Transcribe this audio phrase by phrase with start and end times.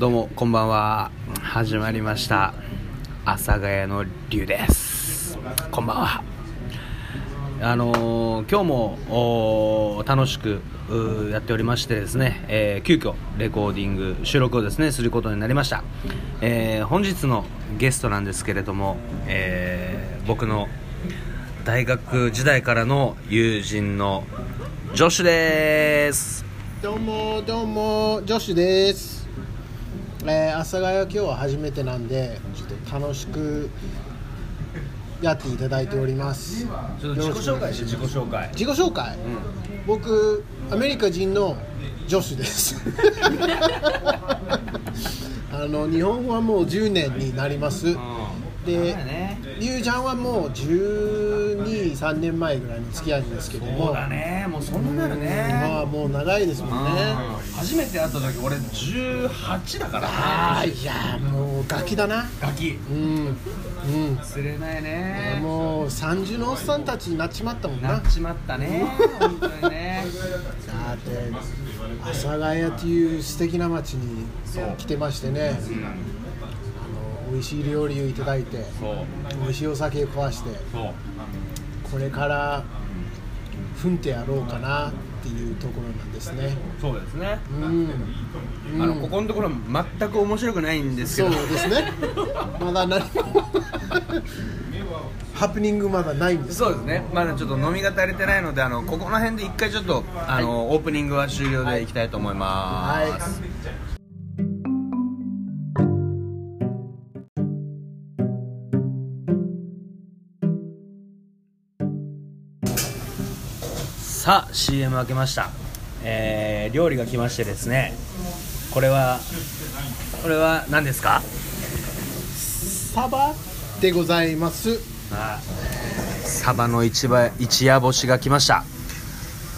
[0.00, 1.10] どうもこんばんは。
[1.42, 2.54] 始まりました。
[3.26, 5.36] 阿佐ヶ谷の龍です。
[5.70, 6.24] こんばんは。
[7.60, 8.64] あのー今日
[9.10, 10.62] も楽しく
[11.30, 15.84] やっておりましてですね、えー急遽レコーディング収録をですねすることになりました、
[16.40, 17.44] えー本日の
[17.76, 20.68] ゲストなんですけれども、えー僕の
[21.66, 24.24] 大学時代からの友人の
[24.94, 26.46] ジョシュです。
[26.80, 29.19] どうもどうもジョシュです、
[30.24, 33.70] えー、阿佐ヶ谷今日は初めてなんでちょっと楽しく
[35.22, 36.66] やっていただいております。
[36.66, 38.48] ちょっと自己紹介して自己紹介。
[38.52, 39.16] 自己紹介、
[39.86, 41.56] 僕アメリカ人の
[42.06, 42.76] ジョシュです。
[45.52, 47.96] あの日本はもう10年になります。
[48.66, 48.96] で
[49.58, 50.50] リュウちゃんはもう
[52.00, 53.86] 123年前ぐらいの付き合いですけども。
[53.86, 55.60] そうだねもうそんななるね。
[55.62, 57.14] まあもう長いですもんね。
[57.54, 60.08] 初めて会った時俺18だから。
[60.08, 62.24] ああいやもうガキだな。
[62.40, 62.70] ガキ。
[62.70, 64.16] うんうん。
[64.16, 65.40] 忘れないね。
[65.42, 67.92] もう30のおっさんたちになっちまったもんな。
[67.92, 68.86] なっちまったね
[69.18, 70.04] 本当にね。
[70.66, 71.32] だって
[72.02, 74.24] 阿佐ヶ谷という素敵な町に
[74.78, 75.50] 来てましてね。
[75.50, 78.64] あの美味しい料理をいただいて
[79.42, 80.50] 美味しいお酒を壊して
[81.90, 82.62] これから
[83.76, 86.56] 踏んてやろうかなっていうところなんですね。
[86.80, 87.38] そうですね。
[87.50, 87.90] うん。
[88.80, 89.50] あのうんここのところ
[89.98, 91.92] 全く面白くないんですけそうどですね。
[92.60, 93.50] まだ何も。
[95.34, 97.02] ハプニングまだないんですそうですね。
[97.12, 103.99] まだちょっと飲みが足りてないのであのここの辺で一回ちょっとあの、オープニングは終了でいきたいと思います、はい
[114.20, 115.48] さあ CM 開けました、
[116.04, 117.94] えー料理が来ましてですね
[118.70, 119.18] これは
[120.22, 121.22] これは何ですか？
[122.34, 123.34] サバ
[123.80, 124.78] でございます。
[126.22, 128.62] サバの一番一夜干しが来ました。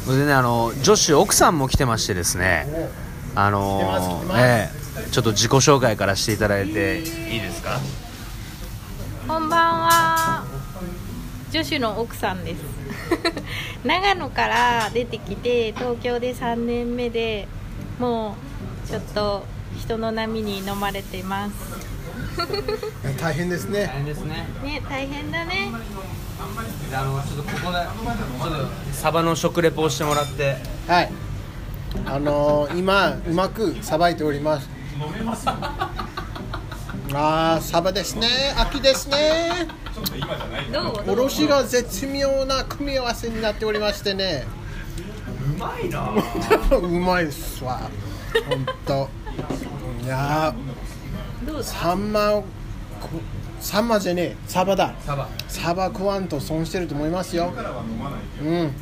[0.05, 2.69] それでねあの女子奥さんも来てましてですね
[3.35, 7.81] あのええちょっと自己紹介からしていただいていいですか？
[9.27, 10.45] こんばんは。
[11.51, 12.82] 女子の奥さんです。
[13.85, 17.49] 長野から出てきて東京で3年目で
[17.99, 18.37] も
[18.85, 19.45] うちょっと
[19.79, 21.53] 人の波に飲まれてます。
[23.21, 23.91] 大変ですね。
[23.93, 24.47] 変ですね。
[24.63, 25.71] ね大変だね。
[26.95, 30.57] あのちょっとここでちょっとサバの食レポをしてもらって。
[30.87, 31.13] はい。
[32.07, 34.69] あのー今うまくさばいております
[37.15, 38.27] あーサバですね。
[38.57, 39.69] 秋ですね？
[41.07, 44.47] おろしが絶妙な組み合わせになっておりましてね。
[45.55, 46.11] うまいな。
[46.77, 47.81] うまいっすわ。
[48.49, 49.11] 本当
[50.05, 50.55] いや
[51.63, 52.43] サンマ
[53.61, 54.37] サンマじゃねえ。
[54.47, 54.95] サバだ。
[55.05, 55.29] サバ。
[55.49, 57.53] サバ食わんと損してると思いますよ。
[58.43, 58.73] うん。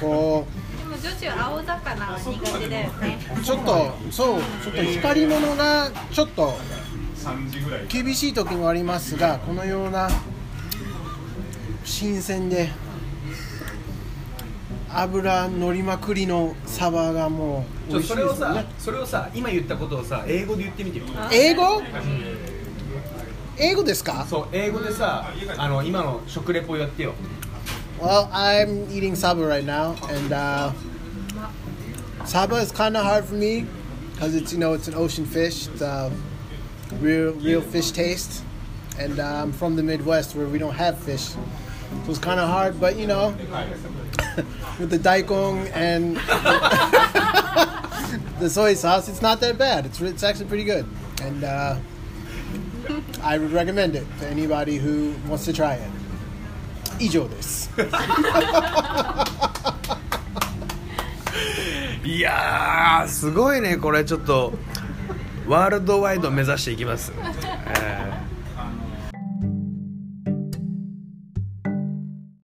[0.00, 0.46] こ
[0.78, 3.18] でも女子は青魚は苦手だよね。
[3.38, 4.40] うちょっとそう。
[4.62, 6.58] ちょっと光り物がちょっと
[7.88, 10.08] 厳しい時もありますがこのような
[11.84, 12.70] 新鮮で
[14.88, 21.04] 油乗りまくりのサバがもう美味しいそれをさそれをさ今言ったことをさ英語で言ってみてよ。
[21.32, 21.82] 英語？
[23.58, 24.26] 英語ですか？
[24.28, 27.14] そう英語でさあの今の食レポやってよ。
[28.00, 30.70] Well, I'm eating saba right now, and uh,
[32.26, 33.64] saba is kind of hard for me
[34.14, 36.10] because it's you know it's an ocean fish, it's uh,
[36.99, 38.43] real real fish taste,
[38.99, 41.39] and uh, I'm from the Midwest where we don't have fish, so
[42.07, 42.79] it's kind of hard.
[42.79, 43.35] But you know,
[44.79, 46.17] with the daikong and
[48.39, 49.85] the soy sauce, it's not that bad.
[49.85, 50.85] It's it's actually pretty good,
[51.21, 51.75] and uh,
[53.23, 55.91] I would recommend it to anybody who wants to try it.
[56.99, 57.71] 以上です。
[62.03, 64.53] いやーすごいねこれちょっと
[65.46, 67.12] ワールドワイド目指していきます、
[67.80, 68.02] え